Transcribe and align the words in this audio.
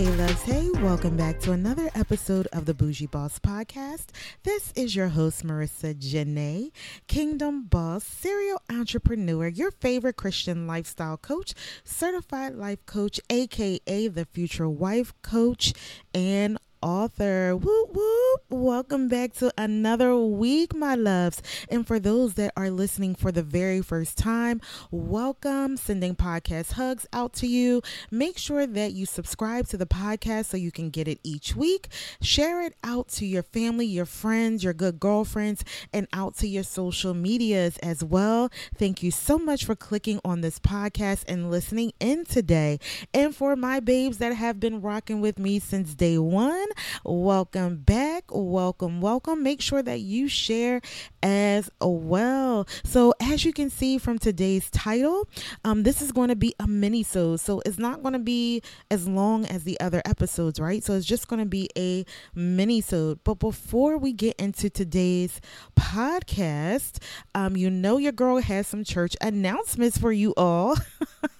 Hey, 0.00 0.16
loves. 0.16 0.42
Hey, 0.44 0.70
welcome 0.82 1.14
back 1.14 1.40
to 1.40 1.52
another 1.52 1.90
episode 1.94 2.48
of 2.54 2.64
the 2.64 2.72
Bougie 2.72 3.04
Boss 3.04 3.38
Podcast. 3.38 4.06
This 4.44 4.72
is 4.74 4.96
your 4.96 5.08
host, 5.08 5.44
Marica 5.44 5.92
Janaé, 5.92 6.70
Kingdom 7.06 7.64
Boss, 7.64 8.02
serial 8.02 8.62
entrepreneur, 8.70 9.46
your 9.48 9.70
favorite 9.70 10.16
Christian 10.16 10.66
lifestyle 10.66 11.18
coach, 11.18 11.52
certified 11.84 12.54
life 12.54 12.86
coach, 12.86 13.20
aka 13.28 14.08
the 14.08 14.24
future 14.24 14.70
wife 14.70 15.12
coach, 15.20 15.74
and 16.14 16.56
author. 16.80 17.54
Whoop, 17.54 17.94
whoop. 18.30 18.42
Welcome 18.50 19.08
back 19.08 19.32
to 19.34 19.52
another 19.56 20.16
week, 20.16 20.74
my 20.74 20.94
loves. 20.94 21.42
And 21.68 21.86
for 21.86 21.98
those 21.98 22.34
that 22.34 22.52
are 22.56 22.70
listening 22.70 23.14
for 23.14 23.32
the 23.32 23.42
very 23.42 23.80
first 23.80 24.18
time, 24.18 24.60
welcome. 24.90 25.76
Sending 25.76 26.14
podcast 26.14 26.72
hugs 26.72 27.06
out 27.12 27.32
to 27.34 27.46
you. 27.46 27.82
Make 28.10 28.38
sure 28.38 28.66
that 28.66 28.92
you 28.92 29.06
subscribe 29.06 29.66
to 29.68 29.76
the 29.76 29.86
podcast 29.86 30.46
so 30.46 30.56
you 30.56 30.70
can 30.70 30.90
get 30.90 31.08
it 31.08 31.20
each 31.22 31.56
week. 31.56 31.88
Share 32.20 32.62
it 32.62 32.74
out 32.84 33.08
to 33.10 33.26
your 33.26 33.42
family, 33.42 33.86
your 33.86 34.06
friends, 34.06 34.62
your 34.62 34.74
good 34.74 35.00
girlfriends, 35.00 35.64
and 35.92 36.06
out 36.12 36.36
to 36.36 36.46
your 36.46 36.64
social 36.64 37.14
medias 37.14 37.78
as 37.78 38.04
well. 38.04 38.50
Thank 38.74 39.02
you 39.02 39.10
so 39.10 39.38
much 39.38 39.64
for 39.64 39.74
clicking 39.74 40.20
on 40.24 40.40
this 40.40 40.58
podcast 40.58 41.24
and 41.28 41.50
listening 41.50 41.92
in 42.00 42.24
today. 42.24 42.78
And 43.14 43.34
for 43.34 43.56
my 43.56 43.80
babes 43.80 44.18
that 44.18 44.34
have 44.34 44.60
been 44.60 44.80
rocking 44.80 45.20
with 45.20 45.38
me 45.38 45.58
since 45.58 45.94
day 45.94 46.18
one, 46.18 46.66
welcome 47.04 47.76
back. 47.76 48.19
Welcome, 48.30 49.00
welcome. 49.00 49.42
Make 49.42 49.60
sure 49.60 49.82
that 49.82 50.00
you 50.00 50.28
share 50.28 50.80
as 51.22 51.70
well. 51.80 52.66
So, 52.84 53.14
as 53.20 53.44
you 53.44 53.52
can 53.52 53.70
see 53.70 53.98
from 53.98 54.18
today's 54.18 54.70
title, 54.70 55.28
um, 55.64 55.82
this 55.82 56.02
is 56.02 56.12
going 56.12 56.28
to 56.28 56.36
be 56.36 56.54
a 56.58 56.64
minisode 56.64 57.40
so 57.40 57.62
it's 57.64 57.78
not 57.78 58.02
going 58.02 58.12
to 58.12 58.18
be 58.18 58.62
as 58.90 59.08
long 59.08 59.44
as 59.46 59.64
the 59.64 59.78
other 59.80 60.02
episodes, 60.04 60.60
right? 60.60 60.82
So 60.82 60.94
it's 60.94 61.06
just 61.06 61.28
going 61.28 61.40
to 61.40 61.46
be 61.46 61.68
a 61.76 62.04
minisode 62.36 63.18
But 63.24 63.38
before 63.38 63.98
we 63.98 64.12
get 64.12 64.36
into 64.36 64.70
today's 64.70 65.40
podcast, 65.78 67.02
um, 67.34 67.56
you 67.56 67.70
know 67.70 67.98
your 67.98 68.12
girl 68.12 68.38
has 68.40 68.66
some 68.66 68.84
church 68.84 69.16
announcements 69.20 69.98
for 69.98 70.12
you 70.12 70.34
all. 70.36 70.76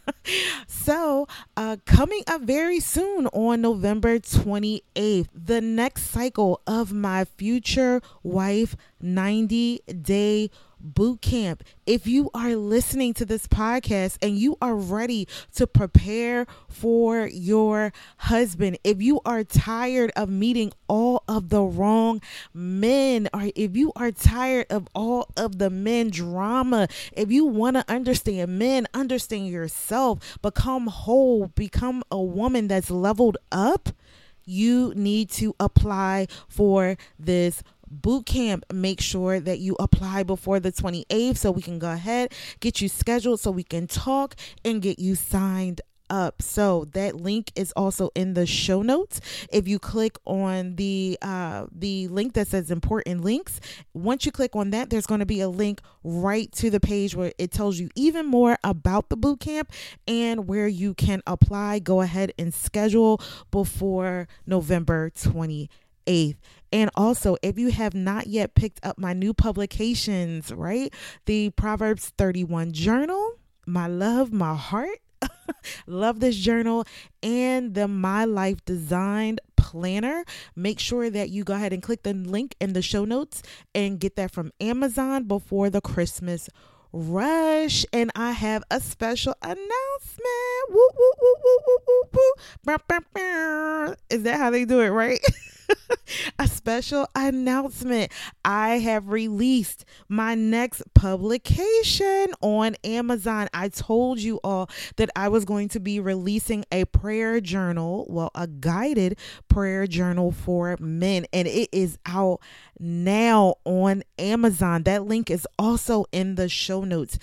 so, 0.67 1.27
uh, 1.57 1.77
coming 1.87 2.23
up 2.27 2.43
very 2.43 2.81
soon 2.81 3.27
on 3.29 3.61
November 3.61 4.19
28th, 4.19 5.29
the 5.35 5.61
next 5.61 6.05
cycle 6.11 6.61
of 6.67 6.93
my 6.93 7.25
future 7.25 8.01
wife 8.23 8.77
90 9.01 9.81
day 10.03 10.51
boot 10.81 11.21
camp. 11.21 11.63
If 11.87 12.07
you 12.07 12.31
are 12.35 12.57
listening 12.57 13.15
to 13.15 13.25
this 13.25 13.47
podcast 13.47 14.19
and 14.23 14.37
you 14.37 14.57
are 14.61 14.75
ready 14.75 15.29
to 15.55 15.67
prepare 15.67 16.47
for 16.69 17.27
your 17.27 17.93
husband, 18.19 18.79
if 18.85 19.03
you 19.03 19.21
are 19.25 19.45
tired 19.45 20.13
of 20.17 20.29
meeting 20.29 20.73
all 20.89 21.23
of 21.29 21.49
the 21.49 21.63
wrong 21.63 22.21
men, 22.55 23.29
or 23.33 23.51
if 23.55 23.77
you 23.77 23.93
are 23.97 24.11
tired 24.11 24.67
of 24.71 24.89
all 24.95 25.29
of 25.37 25.59
the 25.59 25.71
men 25.71 26.11
drama, 26.11 26.89
if 27.13 27.31
you 27.31 27.45
want 27.45 27.77
to 27.77 27.85
understand 27.89 28.59
men, 28.59 28.87
understand 28.95 29.49
yourself, 29.49 30.39
become 30.43 30.87
whole, 30.87 31.49
become 31.49 32.03
a 32.11 32.21
woman 32.21 32.69
that's 32.69 32.91
leveled 32.91 33.37
up, 33.53 33.91
you 34.45 34.93
need 34.97 35.31
to 35.31 35.55
apply 35.61 36.27
for 36.49 36.97
this 37.19 37.63
boot 37.91 38.27
camp, 38.27 38.65
make 38.73 39.01
sure 39.01 39.41
that 39.41 39.59
you 39.59 39.77
apply 39.81 40.23
before 40.23 40.61
the 40.61 40.73
28th 40.73 41.37
so 41.37 41.51
we 41.51 41.63
can 41.63 41.79
go 41.79 41.91
ahead, 41.91 42.33
get 42.61 42.81
you 42.81 42.89
scheduled 42.89 43.41
so 43.41 43.51
we 43.51 43.65
can 43.65 43.87
talk 43.87 44.35
and 44.65 44.83
get 44.83 44.99
you 44.99 45.15
signed 45.15 45.81
up. 46.11 46.43
So 46.43 46.87
that 46.93 47.17
link 47.17 47.53
is 47.55 47.73
also 47.73 48.11
in 48.15 48.35
the 48.35 48.45
show 48.45 48.83
notes. 48.83 49.21
If 49.51 49.67
you 49.69 49.79
click 49.79 50.19
on 50.27 50.77
the 50.77 51.17
uh, 51.23 51.67
the 51.73 52.09
link 52.09 52.35
that 52.35 52.49
says 52.49 52.71
important 52.71 53.23
links, 53.23 53.61
once 53.95 54.27
you 54.27 54.33
click 54.33 54.55
on 54.55 54.71
that, 54.71 54.91
there's 54.91 55.07
going 55.07 55.21
to 55.21 55.27
be 55.27 55.41
a 55.41 55.49
link 55.49 55.81
right 56.03 56.51
to 56.53 56.69
the 56.69 56.81
page 56.81 57.15
where 57.15 57.33
it 57.39 57.53
tells 57.53 57.79
you 57.79 57.89
even 57.95 58.27
more 58.27 58.59
about 58.65 59.09
the 59.09 59.17
boot 59.17 59.41
camp 59.41 59.71
and 60.07 60.49
where 60.49 60.69
you 60.69 60.93
can 60.95 61.23
apply. 61.27 61.79
Go 61.79 62.01
ahead 62.01 62.33
and 62.39 62.53
schedule 62.53 63.21
before 63.51 64.29
November 64.47 65.11
28th. 66.11 66.37
And 66.73 66.91
also, 66.95 67.37
if 67.43 67.59
you 67.59 67.71
have 67.71 67.95
not 67.95 68.27
yet 68.29 68.55
picked 68.55 68.85
up 68.85 68.99
my 68.99 69.13
new 69.13 69.35
publications, 69.35 70.53
right? 70.53 70.93
The 71.27 71.51
Proverbs 71.51 72.13
31 72.17 72.73
journal, 72.73 73.35
my 73.67 73.87
love, 73.87 74.33
my 74.33 74.55
heart. 74.55 74.99
love 75.87 76.21
this 76.21 76.37
journal 76.37 76.87
and 77.23 77.75
the 77.75 77.87
My 77.87 78.25
Life 78.25 78.65
Designed 78.65 79.41
planner. 79.57 80.25
Make 80.57 80.79
sure 80.79 81.11
that 81.11 81.29
you 81.29 81.45
go 81.45 81.55
ahead 81.55 81.73
and 81.73 81.83
click 81.83 82.05
the 82.05 82.15
link 82.15 82.55
in 82.61 82.73
the 82.73 82.83
show 82.83 83.05
notes 83.05 83.43
and 83.75 84.01
get 84.01 84.17
that 84.17 84.31
from 84.31 84.53
Amazon 84.61 85.25
before 85.25 85.69
the 85.69 85.81
Christmas 85.81 86.49
rush. 86.93 87.85
And 87.93 88.11
I 88.15 88.31
have 88.31 88.63
a 88.71 88.81
special 88.81 89.35
announcement. 89.43 90.50
Is 94.11 94.23
that 94.25 94.39
how 94.39 94.51
they 94.51 94.65
do 94.65 94.81
it, 94.81 94.89
right? 94.89 95.21
a 96.39 96.47
special 96.47 97.09
announcement. 97.15 98.13
I 98.45 98.79
have 98.79 99.09
released 99.09 99.85
my 100.09 100.35
next 100.35 100.83
publication 100.95 102.29
on 102.41 102.77
Amazon. 102.85 103.49
I 103.53 103.69
told 103.69 104.19
you 104.21 104.41
all 104.43 104.69
that 104.97 105.11
I 105.17 105.29
was 105.29 105.45
going 105.45 105.69
to 105.71 105.81
be 105.81 106.01
releasing 106.01 106.65
a 106.73 106.85
prayer 106.87 107.41
journal, 107.41 108.07
well, 108.09 108.31
a 108.35 108.47
guided 108.47 109.19
prayer 109.49 109.87
journal 109.87 110.33
for 110.33 110.77
men, 110.81 111.27
and 111.33 111.47
it 111.47 111.69
is 111.73 111.99
out 112.07 112.41
now 112.79 113.57
on 113.65 114.03
Amazon. 114.19 114.85
That 114.85 115.07
link 115.07 115.31
is 115.31 115.47
also 115.59 116.05
in 116.13 116.35
the 116.37 116.49
show 116.49 116.85
notes. 116.85 117.19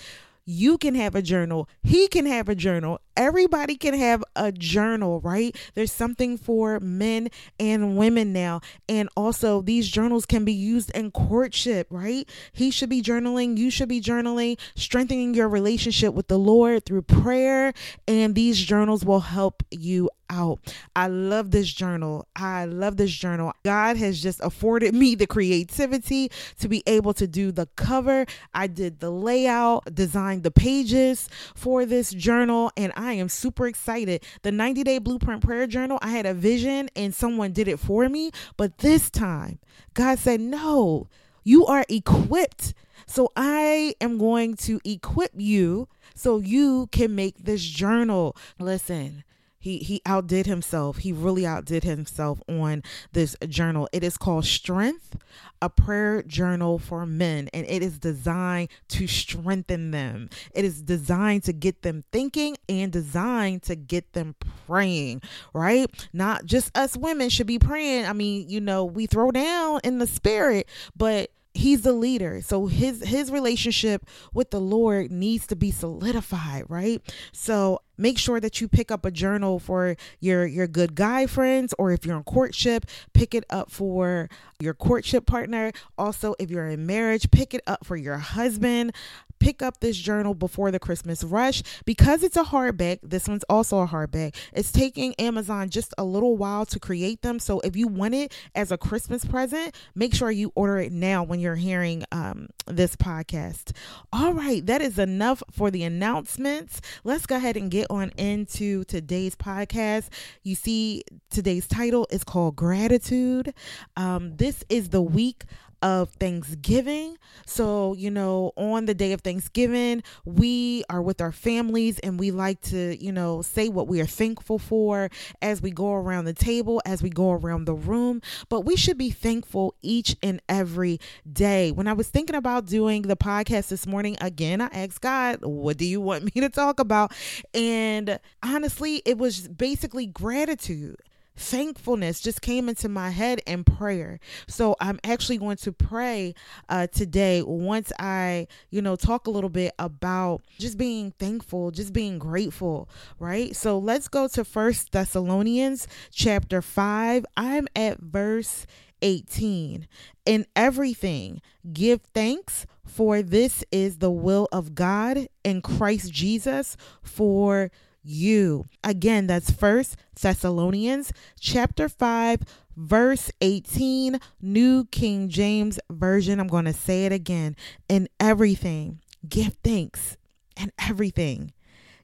You 0.50 0.78
can 0.78 0.94
have 0.94 1.14
a 1.14 1.20
journal. 1.20 1.68
He 1.82 2.08
can 2.08 2.24
have 2.24 2.48
a 2.48 2.54
journal. 2.54 3.00
Everybody 3.18 3.74
can 3.76 3.94
have 3.94 4.22
a 4.36 4.52
journal, 4.52 5.20
right? 5.20 5.56
There's 5.74 5.90
something 5.90 6.38
for 6.38 6.78
men 6.78 7.30
and 7.58 7.96
women 7.96 8.32
now. 8.32 8.60
And 8.88 9.08
also, 9.16 9.60
these 9.60 9.88
journals 9.88 10.24
can 10.24 10.44
be 10.44 10.52
used 10.52 10.92
in 10.92 11.10
courtship, 11.10 11.88
right? 11.90 12.28
He 12.52 12.70
should 12.70 12.88
be 12.88 13.02
journaling. 13.02 13.58
You 13.58 13.70
should 13.70 13.88
be 13.88 14.00
journaling, 14.00 14.56
strengthening 14.76 15.34
your 15.34 15.48
relationship 15.48 16.14
with 16.14 16.28
the 16.28 16.38
Lord 16.38 16.84
through 16.84 17.02
prayer. 17.02 17.72
And 18.06 18.36
these 18.36 18.60
journals 18.60 19.04
will 19.04 19.20
help 19.20 19.64
you 19.72 20.10
out. 20.30 20.58
I 20.94 21.08
love 21.08 21.50
this 21.50 21.72
journal. 21.72 22.28
I 22.36 22.66
love 22.66 22.96
this 22.96 23.10
journal. 23.10 23.52
God 23.64 23.96
has 23.96 24.22
just 24.22 24.40
afforded 24.42 24.94
me 24.94 25.14
the 25.14 25.26
creativity 25.26 26.30
to 26.60 26.68
be 26.68 26.82
able 26.86 27.14
to 27.14 27.26
do 27.26 27.50
the 27.50 27.66
cover. 27.76 28.26
I 28.52 28.66
did 28.66 29.00
the 29.00 29.10
layout, 29.10 29.94
designed 29.94 30.42
the 30.42 30.50
pages 30.50 31.28
for 31.54 31.86
this 31.86 32.10
journal, 32.10 32.70
and 32.76 32.92
I 32.96 33.07
am 33.14 33.28
super 33.28 33.66
excited. 33.66 34.24
The 34.42 34.52
90 34.52 34.84
Day 34.84 34.98
Blueprint 34.98 35.42
Prayer 35.42 35.66
Journal, 35.66 35.98
I 36.02 36.10
had 36.10 36.26
a 36.26 36.34
vision 36.34 36.88
and 36.96 37.14
someone 37.14 37.52
did 37.52 37.68
it 37.68 37.78
for 37.78 38.08
me, 38.08 38.30
but 38.56 38.78
this 38.78 39.10
time, 39.10 39.58
God 39.94 40.18
said, 40.18 40.40
No, 40.40 41.08
you 41.44 41.66
are 41.66 41.84
equipped. 41.88 42.74
So 43.06 43.32
I 43.36 43.94
am 44.02 44.18
going 44.18 44.54
to 44.56 44.80
equip 44.84 45.32
you 45.34 45.88
so 46.14 46.38
you 46.38 46.88
can 46.92 47.14
make 47.14 47.44
this 47.44 47.64
journal. 47.64 48.36
Listen, 48.58 49.24
he 49.58 49.78
he 49.78 50.00
outdid 50.06 50.46
himself. 50.46 50.98
He 50.98 51.12
really 51.12 51.44
outdid 51.44 51.84
himself 51.84 52.40
on 52.48 52.82
this 53.12 53.36
journal. 53.48 53.88
It 53.92 54.04
is 54.04 54.16
called 54.16 54.44
Strength, 54.44 55.16
a 55.60 55.68
prayer 55.68 56.22
journal 56.22 56.78
for 56.78 57.04
men, 57.06 57.48
and 57.52 57.66
it 57.68 57.82
is 57.82 57.98
designed 57.98 58.68
to 58.88 59.06
strengthen 59.06 59.90
them. 59.90 60.30
It 60.54 60.64
is 60.64 60.82
designed 60.82 61.42
to 61.44 61.52
get 61.52 61.82
them 61.82 62.04
thinking 62.12 62.56
and 62.68 62.92
designed 62.92 63.62
to 63.64 63.74
get 63.74 64.12
them 64.12 64.36
praying, 64.66 65.22
right? 65.52 65.90
Not 66.12 66.46
just 66.46 66.76
us 66.76 66.96
women 66.96 67.28
should 67.28 67.46
be 67.46 67.58
praying. 67.58 68.06
I 68.06 68.12
mean, 68.12 68.48
you 68.48 68.60
know, 68.60 68.84
we 68.84 69.06
throw 69.06 69.30
down 69.30 69.80
in 69.82 69.98
the 69.98 70.06
spirit, 70.06 70.68
but 70.96 71.30
he's 71.54 71.82
the 71.82 71.92
leader 71.92 72.40
so 72.40 72.66
his 72.66 73.02
his 73.02 73.32
relationship 73.32 74.06
with 74.32 74.50
the 74.50 74.60
lord 74.60 75.10
needs 75.10 75.46
to 75.46 75.56
be 75.56 75.72
solidified 75.72 76.62
right 76.68 77.02
so 77.32 77.80
make 77.98 78.18
sure 78.18 78.40
that 78.40 78.60
you 78.60 78.68
pick 78.68 78.90
up 78.90 79.04
a 79.04 79.10
journal 79.10 79.58
for 79.58 79.96
your 80.20 80.46
your 80.46 80.66
good 80.66 80.94
guy 80.94 81.26
friends 81.26 81.74
or 81.78 81.90
if 81.92 82.06
you're 82.06 82.16
in 82.16 82.22
courtship 82.22 82.86
pick 83.12 83.34
it 83.34 83.44
up 83.50 83.70
for 83.70 84.28
your 84.60 84.74
courtship 84.74 85.26
partner. 85.26 85.72
Also 85.96 86.34
if 86.38 86.50
you're 86.50 86.68
in 86.68 86.86
marriage 86.86 87.30
pick 87.30 87.52
it 87.52 87.62
up 87.66 87.84
for 87.84 87.96
your 87.96 88.18
husband 88.18 88.92
pick 89.38 89.62
up 89.62 89.80
this 89.80 89.96
journal 89.96 90.34
before 90.34 90.70
the 90.70 90.78
Christmas 90.78 91.24
rush 91.24 91.62
because 91.84 92.22
it's 92.22 92.36
a 92.36 92.44
hardback. 92.44 92.98
This 93.02 93.28
one's 93.28 93.44
also 93.48 93.80
a 93.80 93.86
hardback. 93.86 94.34
It's 94.52 94.72
taking 94.72 95.14
Amazon 95.14 95.70
just 95.70 95.94
a 95.98 96.04
little 96.04 96.36
while 96.36 96.66
to 96.66 96.78
create 96.78 97.22
them. 97.22 97.38
So 97.38 97.60
if 97.60 97.76
you 97.76 97.88
want 97.88 98.14
it 98.14 98.32
as 98.54 98.72
a 98.72 98.78
Christmas 98.78 99.24
present, 99.24 99.74
make 99.94 100.14
sure 100.14 100.30
you 100.30 100.52
order 100.54 100.78
it 100.78 100.92
now 100.92 101.22
when 101.22 101.40
you're 101.40 101.54
hearing 101.56 102.04
um, 102.12 102.48
this 102.66 102.96
podcast. 102.96 103.72
All 104.12 104.32
right, 104.32 104.64
that 104.66 104.80
is 104.80 104.98
enough 104.98 105.42
for 105.52 105.70
the 105.70 105.82
announcements. 105.84 106.80
Let's 107.04 107.26
go 107.26 107.36
ahead 107.36 107.56
and 107.56 107.70
get 107.70 107.86
on 107.90 108.10
into 108.16 108.84
today's 108.84 109.36
podcast. 109.36 110.08
You 110.42 110.54
see, 110.54 111.02
today's 111.30 111.66
title 111.66 112.06
is 112.10 112.24
called 112.24 112.56
Gratitude. 112.56 113.54
Um, 113.96 114.36
this 114.36 114.64
is 114.68 114.90
the 114.90 115.02
week 115.02 115.44
of 115.82 116.10
Thanksgiving. 116.10 117.16
So, 117.46 117.94
you 117.94 118.10
know, 118.10 118.52
on 118.56 118.86
the 118.86 118.94
day 118.94 119.12
of 119.12 119.20
Thanksgiving, 119.20 120.02
we 120.24 120.84
are 120.90 121.02
with 121.02 121.20
our 121.20 121.32
families 121.32 121.98
and 122.00 122.18
we 122.18 122.30
like 122.30 122.60
to, 122.62 123.02
you 123.02 123.12
know, 123.12 123.42
say 123.42 123.68
what 123.68 123.88
we 123.88 124.00
are 124.00 124.06
thankful 124.06 124.58
for 124.58 125.10
as 125.40 125.62
we 125.62 125.70
go 125.70 125.92
around 125.92 126.24
the 126.24 126.34
table, 126.34 126.82
as 126.84 127.02
we 127.02 127.10
go 127.10 127.32
around 127.32 127.64
the 127.64 127.74
room. 127.74 128.20
But 128.48 128.62
we 128.62 128.76
should 128.76 128.98
be 128.98 129.10
thankful 129.10 129.74
each 129.82 130.16
and 130.22 130.40
every 130.48 131.00
day. 131.30 131.70
When 131.70 131.86
I 131.86 131.92
was 131.92 132.08
thinking 132.08 132.36
about 132.36 132.66
doing 132.66 133.02
the 133.02 133.16
podcast 133.16 133.68
this 133.68 133.86
morning, 133.86 134.16
again, 134.20 134.60
I 134.60 134.66
asked 134.66 135.00
God, 135.00 135.38
what 135.42 135.76
do 135.76 135.84
you 135.84 136.00
want 136.00 136.24
me 136.24 136.40
to 136.40 136.48
talk 136.48 136.80
about? 136.80 137.12
And 137.54 138.18
honestly, 138.42 139.02
it 139.04 139.18
was 139.18 139.48
basically 139.48 140.06
gratitude 140.06 140.96
thankfulness 141.38 142.20
just 142.20 142.42
came 142.42 142.68
into 142.68 142.88
my 142.88 143.10
head 143.10 143.40
in 143.46 143.64
prayer. 143.64 144.18
So 144.48 144.76
I'm 144.80 144.98
actually 145.04 145.38
going 145.38 145.56
to 145.58 145.72
pray 145.72 146.34
uh, 146.68 146.88
today 146.88 147.42
once 147.42 147.92
I, 147.98 148.48
you 148.70 148.82
know, 148.82 148.96
talk 148.96 149.26
a 149.26 149.30
little 149.30 149.50
bit 149.50 149.72
about 149.78 150.42
just 150.58 150.76
being 150.76 151.12
thankful, 151.12 151.70
just 151.70 151.92
being 151.92 152.18
grateful, 152.18 152.88
right? 153.18 153.54
So 153.54 153.78
let's 153.78 154.08
go 154.08 154.28
to 154.28 154.44
First 154.44 154.92
Thessalonians 154.92 155.86
chapter 156.12 156.60
5. 156.60 157.24
I'm 157.36 157.68
at 157.76 158.00
verse 158.00 158.66
18. 159.00 159.86
In 160.26 160.46
everything, 160.56 161.40
give 161.72 162.00
thanks, 162.12 162.66
for 162.84 163.22
this 163.22 163.62
is 163.70 163.98
the 163.98 164.10
will 164.10 164.48
of 164.50 164.74
God 164.74 165.28
in 165.44 165.60
Christ 165.62 166.12
Jesus 166.12 166.76
for 167.02 167.70
you. 168.08 168.64
Again, 168.82 169.26
that's 169.26 169.50
First 169.50 169.96
Thessalonians 170.20 171.12
chapter 171.38 171.88
5 171.88 172.42
verse 172.78 173.32
18, 173.40 174.20
New 174.40 174.84
King 174.86 175.28
James 175.28 175.80
Version. 175.90 176.38
I'm 176.38 176.46
going 176.46 176.64
to 176.64 176.72
say 176.72 177.04
it 177.06 177.12
again. 177.12 177.56
In 177.88 178.08
everything, 178.20 179.00
give 179.28 179.56
thanks. 179.64 180.16
In 180.56 180.72
everything, 180.78 181.52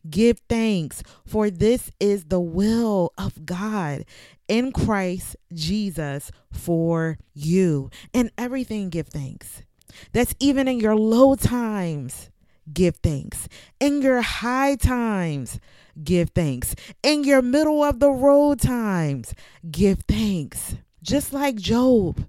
give 0.08 0.40
thanks, 0.48 1.02
for 1.26 1.50
this 1.50 1.90
is 1.98 2.24
the 2.26 2.40
will 2.40 3.12
of 3.16 3.46
God 3.46 4.04
in 4.46 4.72
Christ 4.72 5.36
Jesus 5.52 6.30
for 6.52 7.18
you. 7.32 7.90
In 8.12 8.30
everything, 8.36 8.90
give 8.90 9.08
thanks. 9.08 9.62
That's 10.12 10.34
even 10.38 10.68
in 10.68 10.80
your 10.80 10.96
low 10.96 11.34
times, 11.36 12.30
give 12.72 12.96
thanks. 12.96 13.48
In 13.80 14.02
your 14.02 14.22
high 14.22 14.76
times, 14.76 15.60
give 16.02 16.30
thanks. 16.30 16.74
In 17.02 17.24
your 17.24 17.42
middle 17.42 17.82
of 17.82 18.00
the 18.00 18.10
road 18.10 18.60
times, 18.60 19.34
give 19.70 20.00
thanks. 20.08 20.76
Just 21.02 21.32
like 21.32 21.56
Job, 21.56 22.26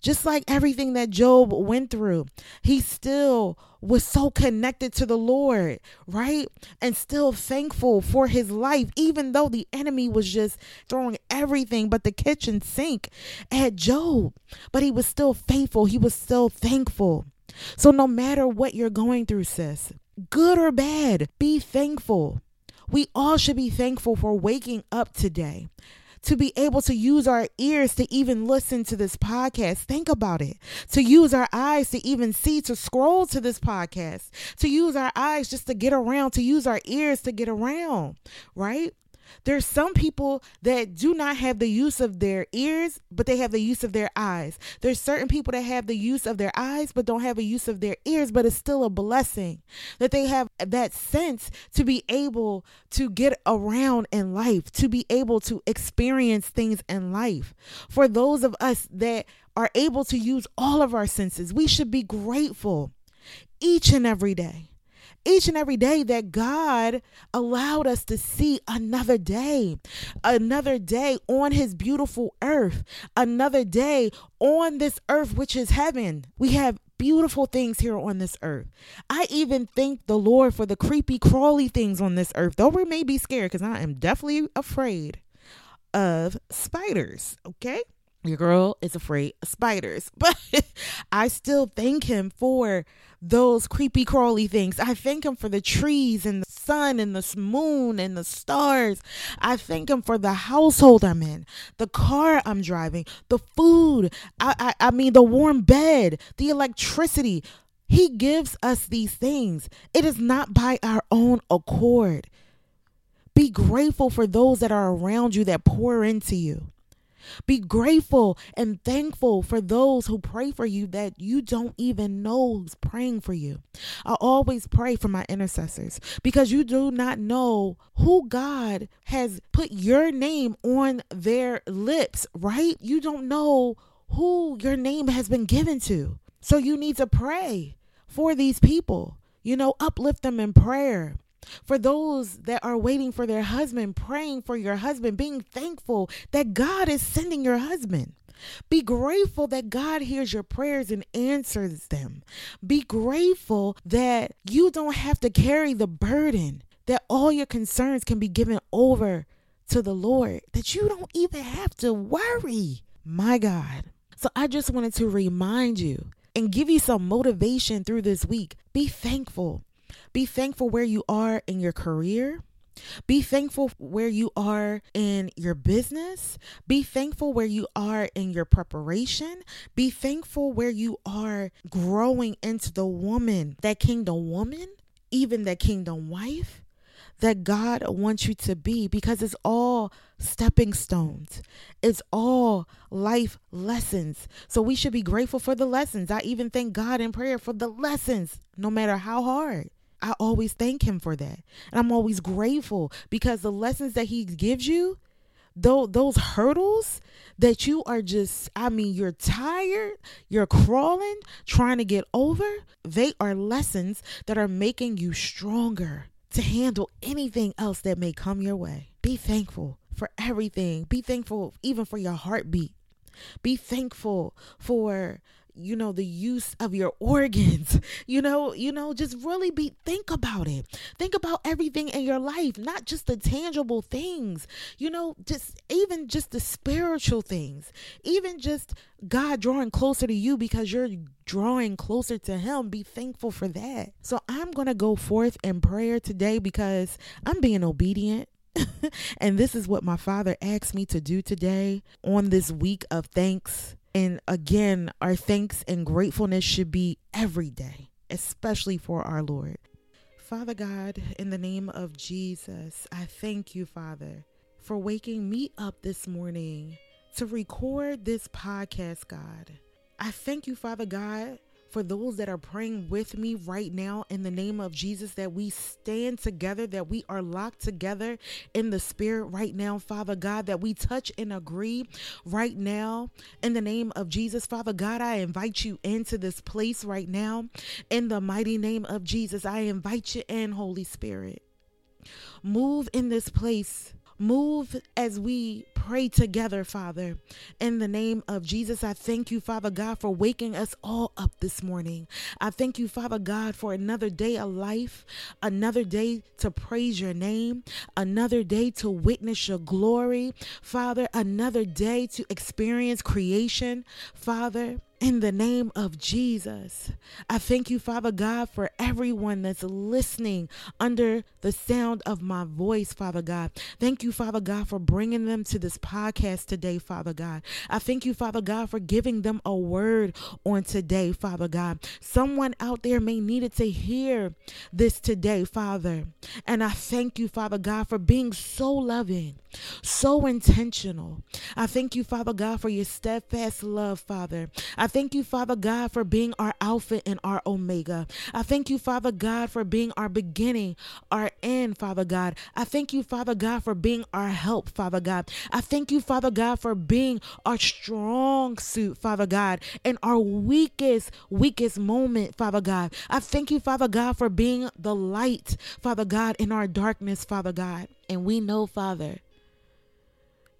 just 0.00 0.24
like 0.24 0.44
everything 0.48 0.94
that 0.94 1.10
Job 1.10 1.52
went 1.52 1.90
through, 1.90 2.26
he 2.62 2.80
still 2.80 3.58
was 3.80 4.04
so 4.04 4.30
connected 4.30 4.92
to 4.94 5.06
the 5.06 5.16
Lord, 5.16 5.80
right? 6.06 6.46
And 6.80 6.96
still 6.96 7.32
thankful 7.32 8.00
for 8.00 8.26
his 8.26 8.50
life, 8.50 8.90
even 8.96 9.32
though 9.32 9.48
the 9.48 9.66
enemy 9.72 10.08
was 10.08 10.30
just 10.30 10.58
throwing 10.88 11.18
everything 11.30 11.88
but 11.88 12.04
the 12.04 12.12
kitchen 12.12 12.60
sink 12.60 13.08
at 13.50 13.76
Job. 13.76 14.34
But 14.72 14.82
he 14.82 14.90
was 14.90 15.06
still 15.06 15.34
faithful, 15.34 15.86
he 15.86 15.98
was 15.98 16.14
still 16.14 16.48
thankful. 16.48 17.26
So, 17.76 17.90
no 17.90 18.06
matter 18.06 18.46
what 18.46 18.74
you're 18.74 18.90
going 18.90 19.26
through, 19.26 19.44
sis, 19.44 19.92
good 20.30 20.58
or 20.58 20.72
bad, 20.72 21.28
be 21.38 21.58
thankful. 21.58 22.40
We 22.90 23.06
all 23.14 23.36
should 23.36 23.56
be 23.56 23.70
thankful 23.70 24.16
for 24.16 24.36
waking 24.36 24.84
up 24.90 25.12
today. 25.12 25.68
To 26.24 26.36
be 26.36 26.52
able 26.54 26.82
to 26.82 26.94
use 26.94 27.26
our 27.26 27.48
ears 27.56 27.94
to 27.94 28.12
even 28.12 28.46
listen 28.46 28.84
to 28.84 28.96
this 28.96 29.16
podcast. 29.16 29.78
Think 29.78 30.08
about 30.08 30.42
it. 30.42 30.58
To 30.92 31.02
use 31.02 31.32
our 31.32 31.48
eyes 31.50 31.90
to 31.90 32.06
even 32.06 32.34
see, 32.34 32.60
to 32.62 32.76
scroll 32.76 33.26
to 33.28 33.40
this 33.40 33.58
podcast. 33.58 34.28
To 34.58 34.68
use 34.68 34.96
our 34.96 35.12
eyes 35.16 35.48
just 35.48 35.66
to 35.68 35.74
get 35.74 35.94
around, 35.94 36.32
to 36.32 36.42
use 36.42 36.66
our 36.66 36.80
ears 36.84 37.22
to 37.22 37.32
get 37.32 37.48
around, 37.48 38.16
right? 38.54 38.92
There's 39.44 39.66
some 39.66 39.94
people 39.94 40.42
that 40.62 40.94
do 40.94 41.14
not 41.14 41.36
have 41.36 41.58
the 41.58 41.68
use 41.68 42.00
of 42.00 42.20
their 42.20 42.46
ears, 42.52 43.00
but 43.10 43.26
they 43.26 43.36
have 43.38 43.50
the 43.50 43.60
use 43.60 43.84
of 43.84 43.92
their 43.92 44.10
eyes. 44.16 44.58
There's 44.80 45.00
certain 45.00 45.28
people 45.28 45.52
that 45.52 45.62
have 45.62 45.86
the 45.86 45.96
use 45.96 46.26
of 46.26 46.38
their 46.38 46.52
eyes, 46.56 46.92
but 46.92 47.06
don't 47.06 47.22
have 47.22 47.38
a 47.38 47.42
use 47.42 47.68
of 47.68 47.80
their 47.80 47.96
ears, 48.04 48.30
but 48.30 48.46
it's 48.46 48.56
still 48.56 48.84
a 48.84 48.90
blessing 48.90 49.62
that 49.98 50.10
they 50.10 50.26
have 50.26 50.48
that 50.58 50.92
sense 50.92 51.50
to 51.74 51.84
be 51.84 52.02
able 52.08 52.64
to 52.90 53.10
get 53.10 53.40
around 53.46 54.06
in 54.10 54.34
life, 54.34 54.70
to 54.72 54.88
be 54.88 55.06
able 55.10 55.40
to 55.40 55.62
experience 55.66 56.48
things 56.48 56.82
in 56.88 57.12
life. 57.12 57.54
For 57.88 58.08
those 58.08 58.44
of 58.44 58.56
us 58.60 58.88
that 58.90 59.26
are 59.56 59.70
able 59.74 60.04
to 60.04 60.16
use 60.16 60.46
all 60.56 60.82
of 60.82 60.94
our 60.94 61.06
senses, 61.06 61.52
we 61.52 61.66
should 61.66 61.90
be 61.90 62.02
grateful 62.02 62.92
each 63.60 63.92
and 63.92 64.06
every 64.06 64.34
day 64.34 64.69
each 65.24 65.48
and 65.48 65.56
every 65.56 65.76
day 65.76 66.02
that 66.02 66.32
God 66.32 67.02
allowed 67.32 67.86
us 67.86 68.04
to 68.06 68.18
see 68.18 68.60
another 68.66 69.18
day, 69.18 69.78
another 70.24 70.78
day 70.78 71.18
on 71.26 71.52
his 71.52 71.74
beautiful 71.74 72.34
earth, 72.42 72.82
another 73.16 73.64
day 73.64 74.10
on 74.38 74.78
this 74.78 74.98
earth, 75.08 75.34
which 75.34 75.56
is 75.56 75.70
heaven. 75.70 76.24
We 76.38 76.52
have 76.52 76.78
beautiful 76.98 77.46
things 77.46 77.80
here 77.80 77.98
on 77.98 78.18
this 78.18 78.36
earth. 78.42 78.66
I 79.08 79.26
even 79.30 79.66
thank 79.66 80.06
the 80.06 80.18
Lord 80.18 80.54
for 80.54 80.66
the 80.66 80.76
creepy, 80.76 81.18
crawly 81.18 81.68
things 81.68 82.00
on 82.00 82.14
this 82.14 82.32
earth, 82.34 82.56
though 82.56 82.68
we 82.68 82.84
may 82.84 83.02
be 83.02 83.18
scared 83.18 83.50
because 83.50 83.66
I 83.66 83.80
am 83.80 83.94
definitely 83.94 84.48
afraid 84.54 85.20
of 85.94 86.36
spiders, 86.50 87.36
okay? 87.46 87.82
Your 88.22 88.36
girl 88.36 88.76
is 88.82 88.94
afraid 88.94 89.34
of 89.42 89.48
spiders, 89.48 90.10
but 90.18 90.36
I 91.10 91.28
still 91.28 91.70
thank 91.74 92.04
him 92.04 92.30
for 92.30 92.84
those 93.22 93.66
creepy 93.66 94.04
crawly 94.04 94.46
things. 94.46 94.78
I 94.78 94.94
thank 94.94 95.24
him 95.24 95.36
for 95.36 95.48
the 95.48 95.60
trees 95.60 96.26
and 96.26 96.42
the 96.42 96.50
sun 96.50 97.00
and 97.00 97.16
the 97.16 97.38
moon 97.38 97.98
and 97.98 98.16
the 98.16 98.24
stars. 98.24 99.02
I 99.38 99.56
thank 99.56 99.88
him 99.88 100.02
for 100.02 100.18
the 100.18 100.34
household 100.34 101.04
I'm 101.04 101.22
in, 101.22 101.46
the 101.78 101.86
car 101.86 102.42
I'm 102.44 102.60
driving, 102.60 103.06
the 103.28 103.38
food. 103.38 104.12
I, 104.38 104.54
I, 104.58 104.88
I 104.88 104.90
mean, 104.90 105.14
the 105.14 105.22
warm 105.22 105.62
bed, 105.62 106.20
the 106.36 106.50
electricity. 106.50 107.42
He 107.88 108.08
gives 108.08 108.56
us 108.62 108.86
these 108.86 109.14
things. 109.14 109.68
It 109.92 110.04
is 110.04 110.18
not 110.18 110.54
by 110.54 110.78
our 110.82 111.02
own 111.10 111.40
accord. 111.50 112.28
Be 113.34 113.50
grateful 113.50 114.10
for 114.10 114.26
those 114.26 114.60
that 114.60 114.70
are 114.70 114.92
around 114.92 115.34
you 115.34 115.44
that 115.44 115.64
pour 115.64 116.04
into 116.04 116.36
you. 116.36 116.70
Be 117.46 117.58
grateful 117.58 118.38
and 118.54 118.82
thankful 118.82 119.42
for 119.42 119.60
those 119.60 120.06
who 120.06 120.18
pray 120.18 120.50
for 120.50 120.66
you 120.66 120.86
that 120.88 121.14
you 121.18 121.42
don't 121.42 121.74
even 121.76 122.22
know 122.22 122.58
who's 122.58 122.74
praying 122.74 123.20
for 123.20 123.32
you. 123.32 123.60
I 124.04 124.14
always 124.14 124.66
pray 124.66 124.96
for 124.96 125.08
my 125.08 125.24
intercessors 125.28 126.00
because 126.22 126.52
you 126.52 126.64
do 126.64 126.90
not 126.90 127.18
know 127.18 127.76
who 127.96 128.28
God 128.28 128.88
has 129.04 129.40
put 129.52 129.72
your 129.72 130.10
name 130.10 130.56
on 130.62 131.02
their 131.10 131.62
lips, 131.66 132.26
right? 132.34 132.76
You 132.80 133.00
don't 133.00 133.28
know 133.28 133.76
who 134.10 134.58
your 134.60 134.76
name 134.76 135.08
has 135.08 135.28
been 135.28 135.44
given 135.44 135.80
to. 135.80 136.18
So 136.40 136.56
you 136.56 136.76
need 136.76 136.96
to 136.96 137.06
pray 137.06 137.76
for 138.06 138.34
these 138.34 138.58
people. 138.58 139.18
You 139.42 139.56
know, 139.56 139.74
uplift 139.80 140.22
them 140.22 140.40
in 140.40 140.52
prayer. 140.52 141.16
For 141.64 141.78
those 141.78 142.38
that 142.38 142.64
are 142.64 142.76
waiting 142.76 143.12
for 143.12 143.26
their 143.26 143.42
husband, 143.42 143.96
praying 143.96 144.42
for 144.42 144.56
your 144.56 144.76
husband, 144.76 145.16
being 145.16 145.40
thankful 145.40 146.10
that 146.32 146.54
God 146.54 146.88
is 146.88 147.02
sending 147.02 147.44
your 147.44 147.58
husband. 147.58 148.14
Be 148.68 148.82
grateful 148.82 149.46
that 149.48 149.70
God 149.70 150.02
hears 150.02 150.32
your 150.32 150.42
prayers 150.42 150.90
and 150.90 151.04
answers 151.14 151.88
them. 151.88 152.22
Be 152.66 152.82
grateful 152.82 153.76
that 153.84 154.32
you 154.48 154.70
don't 154.70 154.96
have 154.96 155.20
to 155.20 155.30
carry 155.30 155.74
the 155.74 155.86
burden, 155.86 156.62
that 156.86 157.02
all 157.08 157.30
your 157.30 157.46
concerns 157.46 158.04
can 158.04 158.18
be 158.18 158.28
given 158.28 158.58
over 158.72 159.26
to 159.68 159.82
the 159.82 159.94
Lord, 159.94 160.40
that 160.52 160.74
you 160.74 160.88
don't 160.88 161.10
even 161.14 161.42
have 161.42 161.74
to 161.76 161.92
worry. 161.92 162.82
My 163.04 163.38
God. 163.38 163.84
So 164.16 164.28
I 164.34 164.46
just 164.46 164.70
wanted 164.70 164.94
to 164.94 165.08
remind 165.08 165.78
you 165.78 166.10
and 166.34 166.52
give 166.52 166.68
you 166.68 166.78
some 166.78 167.08
motivation 167.08 167.84
through 167.84 168.02
this 168.02 168.26
week. 168.26 168.56
Be 168.72 168.86
thankful. 168.86 169.64
Be 170.12 170.26
thankful 170.26 170.68
where 170.68 170.84
you 170.84 171.04
are 171.08 171.42
in 171.46 171.60
your 171.60 171.72
career. 171.72 172.42
Be 173.06 173.20
thankful 173.20 173.70
where 173.78 174.08
you 174.08 174.30
are 174.36 174.80
in 174.94 175.30
your 175.36 175.54
business. 175.54 176.38
Be 176.66 176.82
thankful 176.82 177.32
where 177.32 177.46
you 177.46 177.66
are 177.76 178.08
in 178.14 178.30
your 178.30 178.44
preparation. 178.44 179.42
Be 179.74 179.90
thankful 179.90 180.52
where 180.52 180.70
you 180.70 180.98
are 181.04 181.50
growing 181.68 182.36
into 182.42 182.72
the 182.72 182.86
woman, 182.86 183.56
that 183.60 183.80
kingdom 183.80 184.30
woman, 184.30 184.68
even 185.10 185.44
that 185.44 185.58
kingdom 185.58 186.08
wife 186.08 186.62
that 187.20 187.44
God 187.44 187.86
wants 187.86 188.26
you 188.26 188.34
to 188.34 188.56
be 188.56 188.88
because 188.88 189.22
it's 189.22 189.36
all 189.44 189.92
stepping 190.18 190.74
stones. 190.74 191.42
It's 191.82 192.02
all 192.12 192.68
life 192.90 193.38
lessons. 193.50 194.26
So 194.48 194.60
we 194.62 194.74
should 194.74 194.92
be 194.92 195.02
grateful 195.02 195.38
for 195.38 195.54
the 195.54 195.66
lessons. 195.66 196.10
I 196.10 196.20
even 196.20 196.50
thank 196.50 196.72
God 196.72 197.00
in 197.00 197.12
prayer 197.12 197.38
for 197.38 197.52
the 197.52 197.68
lessons, 197.68 198.40
no 198.56 198.70
matter 198.70 198.96
how 198.96 199.22
hard. 199.22 199.70
I 200.02 200.12
always 200.18 200.52
thank 200.52 200.82
him 200.82 200.98
for 200.98 201.16
that. 201.16 201.40
And 201.70 201.78
I'm 201.78 201.92
always 201.92 202.20
grateful 202.20 202.92
because 203.08 203.42
the 203.42 203.52
lessons 203.52 203.94
that 203.94 204.06
he 204.06 204.24
gives 204.24 204.66
you, 204.66 204.98
though 205.54 205.86
those 205.86 206.16
hurdles 206.16 207.00
that 207.38 207.66
you 207.66 207.82
are 207.84 208.02
just 208.02 208.50
I 208.54 208.68
mean 208.68 208.94
you're 208.94 209.12
tired, 209.12 209.98
you're 210.28 210.46
crawling, 210.46 211.18
trying 211.44 211.78
to 211.78 211.84
get 211.84 212.04
over, 212.14 212.48
they 212.82 213.12
are 213.20 213.34
lessons 213.34 214.02
that 214.26 214.38
are 214.38 214.48
making 214.48 214.98
you 214.98 215.12
stronger 215.12 216.06
to 216.32 216.42
handle 216.42 216.90
anything 217.02 217.52
else 217.58 217.80
that 217.80 217.98
may 217.98 218.12
come 218.12 218.40
your 218.40 218.56
way. 218.56 218.90
Be 219.02 219.16
thankful 219.16 219.78
for 219.94 220.10
everything. 220.18 220.84
Be 220.84 221.02
thankful 221.02 221.54
even 221.62 221.84
for 221.84 221.98
your 221.98 222.12
heartbeat. 222.12 222.72
Be 223.42 223.56
thankful 223.56 224.34
for 224.58 225.20
you 225.54 225.76
know 225.76 225.92
the 225.92 226.04
use 226.04 226.54
of 226.60 226.74
your 226.74 226.92
organs 227.00 227.80
you 228.06 228.22
know 228.22 228.52
you 228.52 228.72
know 228.72 228.92
just 228.92 229.16
really 229.24 229.50
be 229.50 229.72
think 229.84 230.10
about 230.10 230.46
it. 230.48 230.66
Think 230.98 231.14
about 231.14 231.40
everything 231.44 231.88
in 231.88 232.02
your 232.02 232.18
life 232.18 232.58
not 232.58 232.84
just 232.84 233.06
the 233.06 233.16
tangible 233.16 233.82
things 233.82 234.46
you 234.78 234.90
know 234.90 235.16
just 235.24 235.60
even 235.68 236.08
just 236.08 236.30
the 236.30 236.40
spiritual 236.40 237.22
things. 237.22 237.72
Even 238.04 238.38
just 238.38 238.74
god 239.08 239.40
drawing 239.40 239.70
closer 239.70 240.06
to 240.06 240.14
you 240.14 240.36
because 240.36 240.72
you're 240.72 240.88
drawing 241.24 241.76
closer 241.76 242.18
to 242.18 242.36
him 242.36 242.68
be 242.68 242.82
thankful 242.82 243.30
for 243.30 243.48
that. 243.48 243.92
So 244.02 244.20
i'm 244.28 244.50
gonna 244.50 244.74
go 244.74 244.96
forth 244.96 245.36
in 245.42 245.60
prayer 245.60 246.00
today 246.00 246.38
because 246.38 246.98
i'm 247.26 247.40
being 247.40 247.64
obedient. 247.64 248.28
And 249.18 249.38
this 249.38 249.54
is 249.54 249.68
what 249.68 249.82
my 249.82 249.96
father 249.96 250.36
asked 250.42 250.74
me 250.74 250.86
to 250.86 251.00
do 251.00 251.22
today 251.22 251.82
on 252.02 252.30
this 252.30 252.50
week 252.50 252.84
of 252.90 253.06
thanks 253.06 253.76
and 253.94 254.20
again, 254.28 254.92
our 255.00 255.16
thanks 255.16 255.64
and 255.66 255.84
gratefulness 255.84 256.44
should 256.44 256.70
be 256.70 256.98
every 257.12 257.50
day, 257.50 257.90
especially 258.08 258.78
for 258.78 259.02
our 259.02 259.22
Lord. 259.22 259.58
Father 260.18 260.54
God, 260.54 261.02
in 261.18 261.30
the 261.30 261.38
name 261.38 261.68
of 261.70 261.96
Jesus, 261.96 262.86
I 262.92 263.04
thank 263.04 263.54
you, 263.54 263.66
Father, 263.66 264.24
for 264.60 264.78
waking 264.78 265.28
me 265.28 265.50
up 265.58 265.82
this 265.82 266.06
morning 266.06 266.78
to 267.16 267.26
record 267.26 268.04
this 268.04 268.28
podcast, 268.28 269.08
God. 269.08 269.50
I 269.98 270.12
thank 270.12 270.46
you, 270.46 270.54
Father 270.54 270.86
God, 270.86 271.40
for 271.70 271.82
those 271.82 272.16
that 272.16 272.28
are 272.28 272.38
praying 272.38 272.88
with 272.88 273.16
me 273.16 273.34
right 273.34 273.72
now 273.72 274.04
in 274.10 274.22
the 274.22 274.30
name 274.30 274.60
of 274.60 274.72
Jesus, 274.72 275.14
that 275.14 275.32
we 275.32 275.50
stand 275.50 276.18
together, 276.18 276.66
that 276.66 276.88
we 276.88 277.04
are 277.08 277.22
locked 277.22 277.60
together 277.60 278.18
in 278.54 278.70
the 278.70 278.80
spirit 278.80 279.24
right 279.26 279.54
now, 279.54 279.78
Father 279.78 280.16
God, 280.16 280.46
that 280.46 280.60
we 280.60 280.74
touch 280.74 281.12
and 281.16 281.32
agree 281.32 281.86
right 282.24 282.56
now 282.56 283.10
in 283.42 283.52
the 283.52 283.60
name 283.60 283.92
of 283.96 284.08
Jesus. 284.08 284.46
Father 284.46 284.72
God, 284.72 285.00
I 285.00 285.16
invite 285.16 285.64
you 285.64 285.78
into 285.82 286.18
this 286.18 286.40
place 286.40 286.84
right 286.84 287.08
now 287.08 287.48
in 287.88 288.08
the 288.08 288.20
mighty 288.20 288.58
name 288.58 288.84
of 288.84 289.04
Jesus. 289.04 289.44
I 289.44 289.60
invite 289.60 290.14
you 290.14 290.22
in, 290.28 290.52
Holy 290.52 290.84
Spirit. 290.84 291.42
Move 292.42 292.88
in 292.92 293.08
this 293.08 293.28
place 293.28 293.92
Move 294.22 294.76
as 294.98 295.18
we 295.18 295.64
pray 295.74 296.06
together, 296.06 296.62
Father. 296.62 297.16
In 297.58 297.78
the 297.78 297.88
name 297.88 298.22
of 298.28 298.42
Jesus, 298.42 298.84
I 298.84 298.92
thank 298.92 299.30
you, 299.30 299.40
Father 299.40 299.70
God, 299.70 299.98
for 299.98 300.14
waking 300.14 300.54
us 300.54 300.74
all 300.84 301.12
up 301.16 301.32
this 301.40 301.62
morning. 301.62 302.06
I 302.38 302.50
thank 302.50 302.78
you, 302.78 302.86
Father 302.86 303.18
God, 303.18 303.56
for 303.56 303.72
another 303.72 304.10
day 304.10 304.36
of 304.36 304.50
life, 304.50 305.06
another 305.42 305.84
day 305.84 306.22
to 306.36 306.50
praise 306.50 307.00
your 307.00 307.14
name, 307.14 307.64
another 307.96 308.42
day 308.42 308.70
to 308.72 308.90
witness 308.90 309.48
your 309.48 309.58
glory, 309.58 310.34
Father, 310.60 311.08
another 311.14 311.64
day 311.64 312.06
to 312.08 312.26
experience 312.28 313.00
creation, 313.00 313.86
Father 314.14 314.82
in 315.00 315.20
the 315.20 315.32
name 315.32 315.72
of 315.74 315.98
Jesus. 315.98 316.92
I 317.28 317.38
thank 317.38 317.70
you, 317.70 317.78
Father 317.78 318.12
God, 318.12 318.50
for 318.50 318.70
everyone 318.78 319.40
that's 319.42 319.62
listening 319.62 320.48
under 320.78 321.24
the 321.40 321.52
sound 321.52 322.02
of 322.04 322.20
my 322.20 322.44
voice, 322.44 322.92
Father 322.92 323.22
God. 323.22 323.50
Thank 323.78 324.02
you, 324.02 324.12
Father 324.12 324.40
God, 324.40 324.68
for 324.68 324.78
bringing 324.78 325.24
them 325.24 325.42
to 325.44 325.58
this 325.58 325.78
podcast 325.78 326.46
today, 326.46 326.78
Father 326.78 327.14
God. 327.14 327.42
I 327.70 327.78
thank 327.78 328.04
you, 328.04 328.12
Father 328.12 328.42
God, 328.42 328.68
for 328.68 328.78
giving 328.78 329.22
them 329.22 329.40
a 329.44 329.56
word 329.56 330.14
on 330.44 330.64
today, 330.64 331.12
Father 331.12 331.48
God. 331.48 331.78
Someone 332.00 332.54
out 332.60 332.82
there 332.82 333.00
may 333.00 333.20
need 333.20 333.42
it 333.42 333.56
to 333.56 333.70
hear 333.70 334.34
this 334.70 335.00
today, 335.00 335.44
Father. 335.44 336.04
And 336.46 336.62
I 336.62 336.70
thank 336.70 337.18
you, 337.18 337.26
Father 337.26 337.58
God, 337.58 337.88
for 337.88 337.98
being 337.98 338.34
so 338.34 338.70
loving, 338.70 339.36
so 339.82 340.26
intentional. 340.26 341.22
I 341.56 341.66
thank 341.66 341.96
you, 341.96 342.04
Father 342.04 342.34
God, 342.34 342.60
for 342.60 342.68
your 342.68 342.84
steadfast 342.84 343.62
love, 343.62 344.00
Father. 344.00 344.50
I 344.76 344.89
thank 344.90 345.14
you, 345.14 345.22
Father 345.22 345.56
God, 345.56 345.92
for 345.92 346.04
being 346.04 346.34
our 346.38 346.52
Alpha 346.60 347.00
and 347.06 347.20
our 347.22 347.40
Omega. 347.46 348.06
I 348.34 348.42
thank 348.42 348.68
you, 348.68 348.78
Father 348.78 349.12
God, 349.12 349.48
for 349.48 349.64
being 349.64 349.92
our 349.96 350.08
beginning, 350.08 350.76
our 351.10 351.30
end, 351.42 351.78
Father 351.78 352.04
God. 352.04 352.36
I 352.56 352.64
thank 352.64 352.92
you, 352.92 353.02
Father 353.02 353.34
God, 353.34 353.62
for 353.62 353.74
being 353.74 354.04
our 354.12 354.28
help, 354.28 354.68
Father 354.68 355.00
God. 355.00 355.30
I 355.52 355.60
thank 355.60 355.92
you, 355.92 356.00
Father 356.00 356.30
God, 356.30 356.56
for 356.56 356.74
being 356.74 357.20
our 357.46 357.56
strong 357.56 358.58
suit, 358.58 358.98
Father 358.98 359.26
God, 359.26 359.60
and 359.84 359.96
our 360.02 360.18
weakest, 360.18 361.12
weakest 361.30 361.78
moment, 361.78 362.36
Father 362.36 362.60
God. 362.60 362.92
I 363.08 363.20
thank 363.20 363.50
you, 363.50 363.60
Father 363.60 363.88
God, 363.88 364.18
for 364.18 364.28
being 364.28 364.68
the 364.76 364.94
light, 364.94 365.56
Father 365.80 366.04
God, 366.04 366.36
in 366.38 366.50
our 366.52 366.66
darkness, 366.66 367.24
Father 367.24 367.52
God. 367.52 367.88
And 368.08 368.24
we 368.24 368.40
know, 368.40 368.66
Father, 368.66 369.18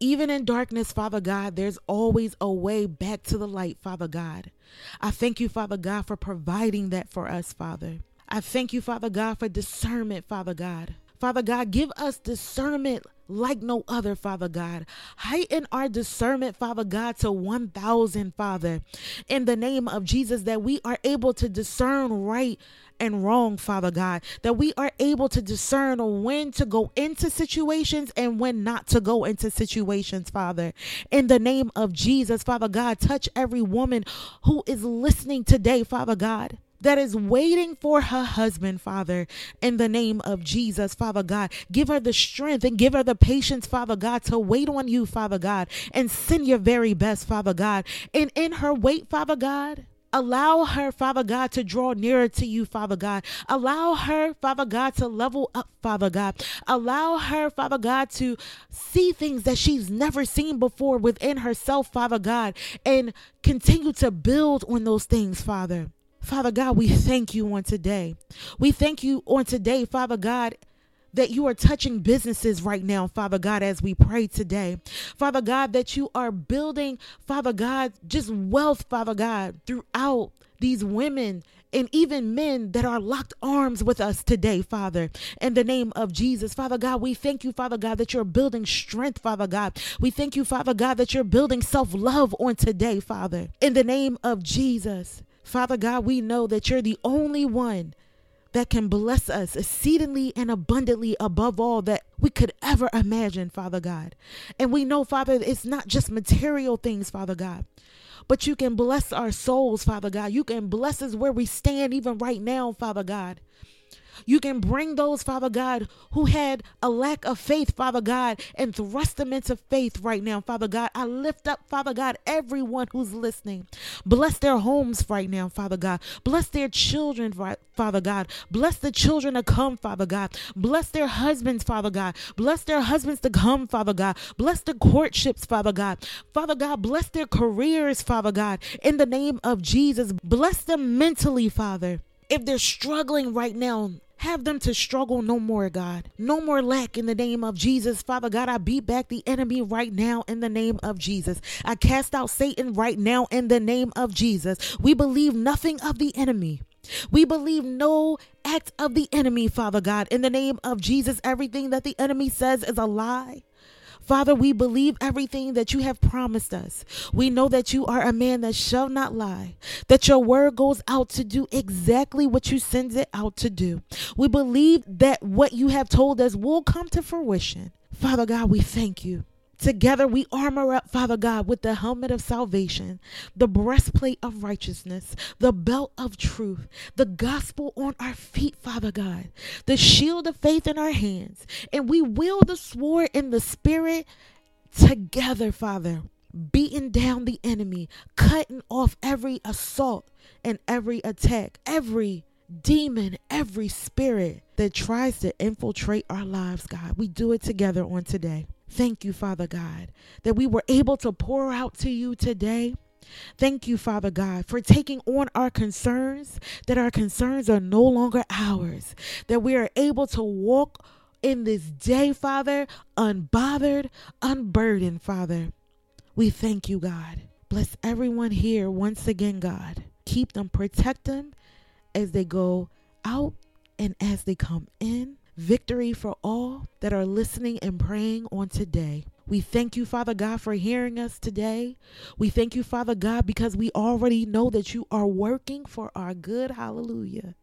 even 0.00 0.30
in 0.30 0.44
darkness, 0.46 0.92
Father 0.92 1.20
God, 1.20 1.56
there's 1.56 1.78
always 1.86 2.34
a 2.40 2.50
way 2.50 2.86
back 2.86 3.22
to 3.24 3.38
the 3.38 3.46
light, 3.46 3.78
Father 3.80 4.08
God. 4.08 4.50
I 5.00 5.10
thank 5.10 5.38
you, 5.40 5.48
Father 5.48 5.76
God, 5.76 6.06
for 6.06 6.16
providing 6.16 6.88
that 6.90 7.10
for 7.10 7.28
us, 7.28 7.52
Father. 7.52 8.00
I 8.28 8.40
thank 8.40 8.72
you, 8.72 8.80
Father 8.80 9.10
God, 9.10 9.38
for 9.38 9.48
discernment, 9.48 10.26
Father 10.26 10.54
God. 10.54 10.94
Father 11.20 11.42
God, 11.42 11.70
give 11.70 11.92
us 11.98 12.18
discernment 12.18 13.04
like 13.28 13.62
no 13.62 13.84
other, 13.86 14.16
Father 14.16 14.48
God. 14.48 14.86
Heighten 15.18 15.66
our 15.70 15.86
discernment, 15.86 16.56
Father 16.56 16.82
God, 16.82 17.18
to 17.18 17.30
1,000, 17.30 18.34
Father, 18.34 18.80
in 19.28 19.44
the 19.44 19.54
name 19.54 19.86
of 19.86 20.04
Jesus, 20.04 20.42
that 20.42 20.62
we 20.62 20.80
are 20.82 20.98
able 21.04 21.34
to 21.34 21.48
discern 21.48 22.10
right 22.10 22.58
and 22.98 23.22
wrong, 23.22 23.58
Father 23.58 23.90
God, 23.90 24.22
that 24.42 24.54
we 24.54 24.72
are 24.78 24.92
able 24.98 25.28
to 25.28 25.42
discern 25.42 26.22
when 26.22 26.52
to 26.52 26.64
go 26.64 26.90
into 26.96 27.28
situations 27.28 28.10
and 28.16 28.40
when 28.40 28.64
not 28.64 28.86
to 28.88 29.00
go 29.00 29.24
into 29.24 29.50
situations, 29.50 30.30
Father. 30.30 30.72
In 31.10 31.26
the 31.26 31.38
name 31.38 31.70
of 31.76 31.92
Jesus, 31.92 32.42
Father 32.42 32.68
God, 32.68 32.98
touch 32.98 33.28
every 33.36 33.62
woman 33.62 34.04
who 34.44 34.62
is 34.66 34.84
listening 34.84 35.44
today, 35.44 35.84
Father 35.84 36.16
God 36.16 36.58
that 36.80 36.98
is 36.98 37.16
waiting 37.16 37.76
for 37.76 38.00
her 38.00 38.24
husband, 38.24 38.80
Father, 38.80 39.26
in 39.60 39.76
the 39.76 39.88
name 39.88 40.20
of 40.22 40.42
Jesus, 40.42 40.94
Father 40.94 41.22
God. 41.22 41.52
Give 41.70 41.88
her 41.88 42.00
the 42.00 42.12
strength 42.12 42.64
and 42.64 42.78
give 42.78 42.92
her 42.92 43.02
the 43.02 43.14
patience, 43.14 43.66
Father 43.66 43.96
God, 43.96 44.22
to 44.24 44.38
wait 44.38 44.68
on 44.68 44.88
you, 44.88 45.06
Father 45.06 45.38
God, 45.38 45.68
and 45.92 46.10
send 46.10 46.46
your 46.46 46.58
very 46.58 46.94
best, 46.94 47.26
Father 47.26 47.54
God. 47.54 47.86
And 48.14 48.30
in 48.34 48.52
her 48.52 48.72
wait, 48.72 49.08
Father 49.08 49.36
God, 49.36 49.86
Allow 50.12 50.64
her, 50.64 50.90
Father 50.90 51.22
God, 51.22 51.52
to 51.52 51.62
draw 51.62 51.92
nearer 51.92 52.28
to 52.30 52.44
you, 52.44 52.64
Father 52.64 52.96
God. 52.96 53.24
Allow 53.48 53.94
her, 53.94 54.34
Father 54.42 54.64
God, 54.64 54.96
to 54.96 55.06
level 55.06 55.50
up, 55.54 55.70
Father 55.82 56.10
God. 56.10 56.44
Allow 56.66 57.18
her, 57.18 57.48
Father 57.48 57.78
God, 57.78 58.10
to 58.10 58.36
see 58.70 59.12
things 59.12 59.44
that 59.44 59.56
she's 59.56 59.88
never 59.88 60.24
seen 60.24 60.58
before 60.58 60.98
within 60.98 61.38
herself, 61.38 61.92
Father 61.92 62.18
God, 62.18 62.56
and 62.84 63.12
continue 63.44 63.92
to 63.94 64.10
build 64.10 64.64
on 64.68 64.82
those 64.82 65.04
things, 65.04 65.42
Father. 65.42 65.90
Father 66.20 66.50
God, 66.50 66.76
we 66.76 66.88
thank 66.88 67.34
you 67.34 67.52
on 67.54 67.62
today. 67.62 68.16
We 68.58 68.72
thank 68.72 69.02
you 69.02 69.22
on 69.26 69.44
today, 69.44 69.84
Father 69.84 70.16
God, 70.16 70.56
that 71.14 71.30
you 71.30 71.46
are 71.46 71.54
touching 71.54 72.00
businesses 72.00 72.62
right 72.62 72.84
now, 72.84 73.06
Father 73.08 73.38
God, 73.38 73.62
as 73.62 73.82
we 73.82 73.94
pray 73.94 74.26
today. 74.26 74.78
Father 75.16 75.40
God, 75.40 75.72
that 75.72 75.96
you 75.96 76.10
are 76.14 76.30
building, 76.30 76.98
Father 77.26 77.52
God, 77.52 77.92
just 78.06 78.30
wealth, 78.30 78.84
Father 78.88 79.14
God, 79.14 79.60
throughout 79.66 80.30
these 80.60 80.84
women 80.84 81.42
and 81.72 81.88
even 81.92 82.34
men 82.34 82.72
that 82.72 82.84
are 82.84 83.00
locked 83.00 83.32
arms 83.42 83.82
with 83.82 84.00
us 84.00 84.22
today, 84.22 84.60
Father, 84.62 85.10
in 85.40 85.54
the 85.54 85.64
name 85.64 85.92
of 85.96 86.12
Jesus. 86.12 86.54
Father 86.54 86.78
God, 86.78 87.00
we 87.00 87.14
thank 87.14 87.44
you, 87.44 87.52
Father 87.52 87.78
God, 87.78 87.98
that 87.98 88.12
you're 88.12 88.24
building 88.24 88.66
strength, 88.66 89.22
Father 89.22 89.46
God. 89.46 89.80
We 89.98 90.10
thank 90.10 90.36
you, 90.36 90.44
Father 90.44 90.74
God, 90.74 90.96
that 90.98 91.14
you're 91.14 91.24
building 91.24 91.62
self 91.62 91.94
love 91.94 92.34
on 92.38 92.56
today, 92.56 93.00
Father, 93.00 93.48
in 93.60 93.74
the 93.74 93.84
name 93.84 94.18
of 94.22 94.42
Jesus. 94.42 95.22
Father 95.50 95.76
God, 95.76 96.04
we 96.04 96.20
know 96.20 96.46
that 96.46 96.70
you're 96.70 96.80
the 96.80 96.98
only 97.02 97.44
one 97.44 97.94
that 98.52 98.70
can 98.70 98.86
bless 98.86 99.28
us 99.28 99.56
exceedingly 99.56 100.32
and 100.36 100.48
abundantly 100.48 101.16
above 101.18 101.58
all 101.58 101.82
that 101.82 102.02
we 102.20 102.30
could 102.30 102.52
ever 102.62 102.88
imagine, 102.92 103.50
Father 103.50 103.80
God. 103.80 104.14
And 104.60 104.72
we 104.72 104.84
know, 104.84 105.02
Father, 105.02 105.40
it's 105.40 105.64
not 105.64 105.88
just 105.88 106.08
material 106.08 106.76
things, 106.76 107.10
Father 107.10 107.34
God. 107.34 107.64
But 108.28 108.46
you 108.46 108.54
can 108.54 108.76
bless 108.76 109.12
our 109.12 109.32
souls, 109.32 109.82
Father 109.82 110.08
God. 110.08 110.30
You 110.32 110.44
can 110.44 110.68
bless 110.68 111.02
us 111.02 111.16
where 111.16 111.32
we 111.32 111.46
stand 111.46 111.92
even 111.94 112.18
right 112.18 112.40
now, 112.40 112.70
Father 112.70 113.02
God. 113.02 113.40
You 114.26 114.40
can 114.40 114.60
bring 114.60 114.94
those, 114.94 115.22
Father 115.22 115.50
God, 115.50 115.88
who 116.12 116.26
had 116.26 116.62
a 116.82 116.88
lack 116.88 117.24
of 117.24 117.38
faith, 117.38 117.74
Father 117.74 118.00
God, 118.00 118.40
and 118.54 118.74
thrust 118.74 119.16
them 119.16 119.32
into 119.32 119.56
faith 119.56 120.00
right 120.00 120.22
now, 120.22 120.40
Father 120.40 120.68
God. 120.68 120.90
I 120.94 121.04
lift 121.04 121.48
up, 121.48 121.60
Father 121.68 121.94
God, 121.94 122.16
everyone 122.26 122.88
who's 122.92 123.12
listening. 123.12 123.66
Bless 124.04 124.38
their 124.38 124.58
homes 124.58 125.04
right 125.08 125.28
now, 125.28 125.48
Father 125.48 125.76
God. 125.76 126.00
Bless 126.24 126.48
their 126.48 126.68
children, 126.68 127.32
Father 127.32 128.00
God. 128.00 128.28
Bless 128.50 128.76
the 128.76 128.92
children 128.92 129.34
to 129.34 129.42
come, 129.42 129.76
Father 129.76 130.06
God. 130.06 130.36
Bless 130.54 130.90
their 130.90 131.06
husbands, 131.06 131.64
Father 131.64 131.90
God. 131.90 132.16
Bless 132.36 132.64
their 132.64 132.80
husbands 132.80 133.20
to 133.22 133.30
come, 133.30 133.66
Father 133.66 133.94
God. 133.94 134.16
Bless 134.36 134.60
the 134.60 134.74
courtships, 134.74 135.44
Father 135.44 135.72
God. 135.72 135.98
Father 136.32 136.54
God, 136.54 136.82
bless 136.82 137.08
their 137.08 137.26
careers, 137.26 138.02
Father 138.02 138.32
God. 138.32 138.60
In 138.82 138.96
the 138.96 139.06
name 139.06 139.40
of 139.42 139.62
Jesus, 139.62 140.12
bless 140.22 140.62
them 140.62 140.98
mentally, 140.98 141.48
Father 141.48 142.00
if 142.30 142.44
they're 142.46 142.58
struggling 142.58 143.34
right 143.34 143.54
now, 143.54 143.90
have 144.20 144.44
them 144.44 144.58
to 144.58 144.74
struggle 144.74 145.22
no 145.22 145.40
more, 145.40 145.70
God. 145.70 146.10
No 146.18 146.42
more 146.42 146.60
lack 146.60 146.98
in 146.98 147.06
the 147.06 147.14
name 147.14 147.42
of 147.42 147.54
Jesus. 147.54 148.02
Father 148.02 148.28
God, 148.28 148.50
I 148.50 148.58
beat 148.58 148.84
back 148.84 149.08
the 149.08 149.22
enemy 149.26 149.62
right 149.62 149.90
now 149.90 150.24
in 150.28 150.40
the 150.40 150.48
name 150.50 150.78
of 150.82 150.98
Jesus. 150.98 151.40
I 151.64 151.74
cast 151.74 152.14
out 152.14 152.28
Satan 152.28 152.74
right 152.74 152.98
now 152.98 153.28
in 153.30 153.48
the 153.48 153.60
name 153.60 153.94
of 153.96 154.12
Jesus. 154.12 154.78
We 154.78 154.92
believe 154.92 155.34
nothing 155.34 155.80
of 155.80 155.98
the 155.98 156.14
enemy. 156.14 156.60
We 157.10 157.24
believe 157.24 157.64
no 157.64 158.18
act 158.44 158.72
of 158.78 158.94
the 158.94 159.08
enemy, 159.10 159.48
Father 159.48 159.80
God. 159.80 160.06
In 160.10 160.20
the 160.20 160.28
name 160.28 160.60
of 160.62 160.82
Jesus, 160.82 161.18
everything 161.24 161.70
that 161.70 161.84
the 161.84 161.98
enemy 161.98 162.28
says 162.28 162.62
is 162.62 162.76
a 162.76 162.84
lie. 162.84 163.42
Father, 164.00 164.34
we 164.34 164.52
believe 164.52 164.96
everything 165.00 165.54
that 165.54 165.72
you 165.72 165.80
have 165.80 166.00
promised 166.00 166.52
us. 166.52 166.84
We 167.12 167.30
know 167.30 167.48
that 167.48 167.72
you 167.72 167.86
are 167.86 168.02
a 168.02 168.12
man 168.12 168.40
that 168.40 168.54
shall 168.54 168.88
not 168.88 169.14
lie, 169.14 169.56
that 169.88 170.08
your 170.08 170.18
word 170.18 170.56
goes 170.56 170.82
out 170.88 171.08
to 171.10 171.24
do 171.24 171.46
exactly 171.52 172.26
what 172.26 172.50
you 172.50 172.58
send 172.58 172.96
it 172.96 173.08
out 173.14 173.36
to 173.36 173.50
do. 173.50 173.82
We 174.16 174.28
believe 174.28 174.84
that 174.86 175.22
what 175.22 175.52
you 175.52 175.68
have 175.68 175.88
told 175.88 176.20
us 176.20 176.34
will 176.34 176.62
come 176.62 176.88
to 176.90 177.02
fruition. 177.02 177.72
Father 177.92 178.26
God, 178.26 178.50
we 178.50 178.60
thank 178.60 179.04
you. 179.04 179.24
Together 179.60 180.08
we 180.08 180.24
armor 180.32 180.72
up, 180.72 180.88
Father 180.88 181.18
God, 181.18 181.46
with 181.46 181.60
the 181.60 181.74
helmet 181.74 182.10
of 182.10 182.22
salvation, 182.22 182.98
the 183.36 183.46
breastplate 183.46 184.18
of 184.22 184.42
righteousness, 184.42 185.14
the 185.38 185.52
belt 185.52 185.92
of 185.98 186.16
truth, 186.16 186.66
the 186.96 187.04
gospel 187.04 187.72
on 187.76 187.94
our 188.00 188.14
feet, 188.14 188.56
Father 188.56 188.90
God, 188.90 189.28
the 189.66 189.76
shield 189.76 190.26
of 190.26 190.36
faith 190.36 190.66
in 190.66 190.78
our 190.78 190.92
hands, 190.92 191.46
and 191.72 191.90
we 191.90 192.00
wield 192.00 192.46
the 192.46 192.56
sword 192.56 193.10
in 193.12 193.30
the 193.30 193.40
spirit 193.40 194.06
together, 194.74 195.52
Father, 195.52 196.02
beating 196.52 196.90
down 196.90 197.26
the 197.26 197.38
enemy, 197.44 197.88
cutting 198.16 198.62
off 198.70 198.96
every 199.02 199.40
assault 199.44 200.08
and 200.42 200.58
every 200.66 201.00
attack, 201.04 201.58
every 201.66 202.24
demon, 202.62 203.18
every 203.28 203.68
spirit 203.68 204.42
that 204.56 204.72
tries 204.72 205.20
to 205.20 205.38
infiltrate 205.38 206.06
our 206.08 206.24
lives, 206.24 206.66
God. 206.66 206.94
We 206.96 207.08
do 207.08 207.32
it 207.32 207.42
together 207.42 207.84
on 207.84 208.04
today. 208.04 208.46
Thank 208.70 209.04
you, 209.04 209.12
Father 209.12 209.48
God, 209.48 209.90
that 210.22 210.34
we 210.34 210.46
were 210.46 210.62
able 210.68 210.96
to 210.98 211.12
pour 211.12 211.52
out 211.52 211.76
to 211.78 211.90
you 211.90 212.14
today. 212.14 212.76
Thank 213.36 213.66
you, 213.66 213.76
Father 213.76 214.12
God, 214.12 214.46
for 214.46 214.60
taking 214.60 215.00
on 215.06 215.28
our 215.34 215.50
concerns, 215.50 216.38
that 216.68 216.78
our 216.78 216.92
concerns 216.92 217.50
are 217.50 217.58
no 217.58 217.82
longer 217.82 218.24
ours, 218.30 218.94
that 219.26 219.40
we 219.40 219.56
are 219.56 219.68
able 219.74 220.06
to 220.08 220.22
walk 220.22 220.86
in 221.20 221.42
this 221.44 221.64
day, 221.64 222.12
Father, 222.12 222.68
unbothered, 222.96 223.90
unburdened, 224.22 225.02
Father. 225.02 225.52
We 226.14 226.30
thank 226.30 226.68
you, 226.68 226.78
God. 226.78 227.22
Bless 227.48 227.76
everyone 227.82 228.30
here 228.30 228.70
once 228.70 229.08
again, 229.08 229.40
God. 229.40 229.84
Keep 230.04 230.32
them, 230.34 230.48
protect 230.48 231.04
them 231.04 231.32
as 231.92 232.12
they 232.12 232.24
go 232.24 232.68
out 233.04 233.34
and 233.78 233.96
as 234.00 234.22
they 234.22 234.36
come 234.36 234.68
in 234.78 235.16
victory 235.40 235.90
for 235.94 236.14
all 236.22 236.66
that 236.80 236.92
are 236.92 237.06
listening 237.06 237.58
and 237.60 237.80
praying 237.80 238.26
on 238.30 238.46
today. 238.46 239.02
We 239.26 239.40
thank 239.40 239.74
you, 239.74 239.86
Father 239.86 240.12
God, 240.12 240.40
for 240.42 240.52
hearing 240.52 240.98
us 240.98 241.18
today. 241.18 241.78
We 242.18 242.28
thank 242.28 242.54
you, 242.54 242.62
Father 242.62 242.94
God, 242.94 243.24
because 243.24 243.56
we 243.56 243.70
already 243.70 244.26
know 244.26 244.50
that 244.50 244.74
you 244.74 244.86
are 244.90 245.06
working 245.06 245.64
for 245.64 245.90
our 245.94 246.12
good. 246.12 246.52
Hallelujah. 246.52 247.36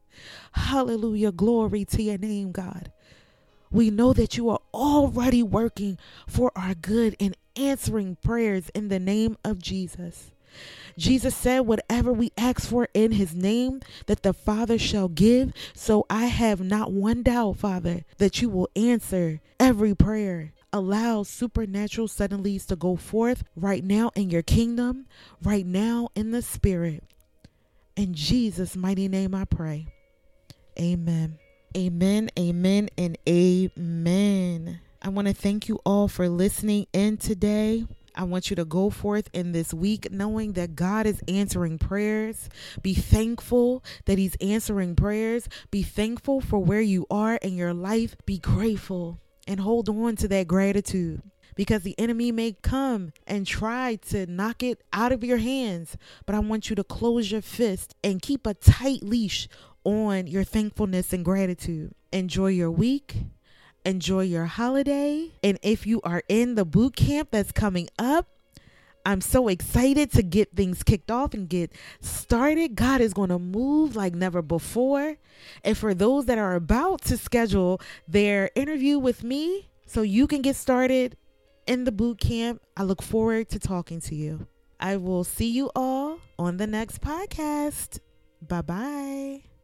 Hallelujah. 0.52 1.32
Glory 1.32 1.86
to 1.86 2.04
your 2.04 2.20
name, 2.20 2.52
God. 2.52 2.92
We 3.72 3.90
know 3.90 4.14
that 4.14 4.38
you 4.38 4.50
are 4.50 4.62
already 4.76 5.42
working 5.42 5.98
for 6.28 6.52
our 6.56 6.76
good 6.76 7.16
and 7.20 7.36
answering 7.56 8.18
prayers 8.24 8.70
in 8.76 8.90
the 8.90 9.00
name 9.00 9.38
of 9.44 9.60
Jesus. 9.60 10.32
Jesus 10.98 11.36
said, 11.36 11.62
Whatever 11.62 12.12
we 12.12 12.32
ask 12.38 12.68
for 12.68 12.88
in 12.94 13.12
his 13.14 13.36
name, 13.36 13.82
that 14.08 14.24
the 14.24 14.34
Father 14.34 14.78
shall 14.78 15.08
give. 15.08 15.54
So 15.74 16.06
I 16.10 16.26
have 16.26 16.60
not 16.62 16.92
one 16.92 17.24
doubt, 17.24 17.58
Father, 17.58 18.04
that 18.18 18.42
you 18.42 18.50
will 18.50 18.70
answer 18.76 19.40
every 19.60 19.96
prayer. 19.96 20.54
Allow 20.74 21.24
supernatural 21.24 22.08
suddenlies 22.08 22.66
to 22.68 22.76
go 22.76 22.96
forth 22.96 23.44
right 23.56 23.84
now 23.84 24.12
in 24.16 24.30
your 24.30 24.42
kingdom, 24.42 25.08
right 25.42 25.66
now 25.66 26.10
in 26.16 26.32
the 26.32 26.42
spirit. 26.42 27.04
In 27.96 28.14
Jesus' 28.14 28.76
mighty 28.76 29.08
name 29.08 29.34
I 29.34 29.46
pray. 29.46 29.88
Amen. 30.80 31.40
Amen, 31.76 32.30
amen, 32.38 32.90
and 32.98 33.18
amen. 33.28 34.80
I 35.02 35.10
want 35.10 35.28
to 35.28 35.34
thank 35.34 35.68
you 35.68 35.80
all 35.86 36.08
for 36.08 36.28
listening 36.28 36.88
in 36.94 37.18
today. 37.18 37.86
I 38.18 38.24
want 38.24 38.50
you 38.50 38.56
to 38.56 38.66
go 38.66 38.90
forth 38.90 39.30
in 39.32 39.52
this 39.52 39.74
week 39.74 40.12
knowing 40.12 40.54
that 40.54 40.76
God 40.76 41.06
is 41.06 41.22
answering 41.28 41.78
prayers. 41.78 42.50
Be 42.82 42.96
thankful 42.96 43.84
that 44.06 44.18
He's 44.18 44.36
answering 44.42 44.96
prayers. 44.96 45.48
Be 45.70 45.84
thankful 45.84 46.42
for 46.42 46.60
where 46.60 46.82
you 46.82 47.06
are 47.12 47.36
in 47.36 47.56
your 47.56 47.74
life. 47.74 48.16
Be 48.26 48.40
grateful 48.40 49.20
and 49.48 49.60
hold 49.60 49.88
on 49.88 50.16
to 50.18 50.28
that 50.30 50.48
gratitude 50.48 51.22
because 51.56 51.84
the 51.84 51.98
enemy 52.00 52.32
may 52.32 52.54
come 52.62 53.14
and 53.26 53.46
try 53.46 53.96
to 53.96 54.26
knock 54.26 54.64
it 54.64 54.84
out 54.92 55.12
of 55.12 55.24
your 55.24 55.38
hands. 55.38 55.96
But 56.26 56.36
I 56.36 56.40
want 56.40 56.70
you 56.70 56.76
to 56.76 56.84
close 56.84 57.32
your 57.32 57.42
fist 57.42 57.96
and 58.04 58.22
keep 58.22 58.48
a 58.48 58.56
tight 58.56 59.04
leash 59.04 59.48
on 59.84 60.28
your 60.28 60.44
thankfulness 60.44 61.14
and 61.14 61.24
gratitude. 61.24 61.94
Enjoy 62.12 62.48
your 62.48 62.72
week 62.72 63.18
enjoy 63.88 64.24
your 64.24 64.46
holiday. 64.46 65.32
And 65.44 65.58
if 65.64 65.88
you 65.88 66.02
are 66.04 66.22
in 66.28 66.56
the 66.56 66.66
boot 66.66 66.96
camp 66.96 67.30
that's 67.32 67.52
coming 67.52 67.90
up, 67.98 68.28
I'm 69.06 69.22
so 69.22 69.48
excited 69.48 70.12
to 70.12 70.22
get 70.22 70.54
things 70.54 70.84
kicked 70.84 71.10
off 71.10 71.34
and 71.34 71.48
get 71.48 71.72
started. 72.02 72.76
God 72.76 73.00
is 73.00 73.14
going 73.14 73.30
to 73.30 73.40
move 73.40 73.96
like 73.96 74.14
never 74.14 74.42
before. 74.42 75.16
And 75.64 75.78
for 75.78 75.94
those 75.94 76.26
that 76.26 76.38
are 76.38 76.56
about 76.56 77.02
to 77.04 77.18
schedule 77.18 77.80
their 78.06 78.52
interview 78.56 79.00
with 79.00 79.24
me 79.24 79.70
so 79.86 80.02
you 80.02 80.28
can 80.28 80.42
get 80.42 80.58
started 80.58 81.16
in 81.66 81.86
the 81.86 81.92
boot 81.94 82.20
camp, 82.20 82.62
I 82.76 82.84
look 82.84 83.02
forward 83.02 83.48
to 83.50 83.60
talking 83.60 84.02
to 84.02 84.16
you. 84.16 84.48
I 84.80 84.98
will 84.98 85.24
see 85.24 85.50
you 85.50 85.72
all 85.74 86.20
on 86.38 86.58
the 86.58 86.68
next 86.68 87.02
podcast. 87.02 88.00
Bye 88.46 88.62
bye. 88.62 89.57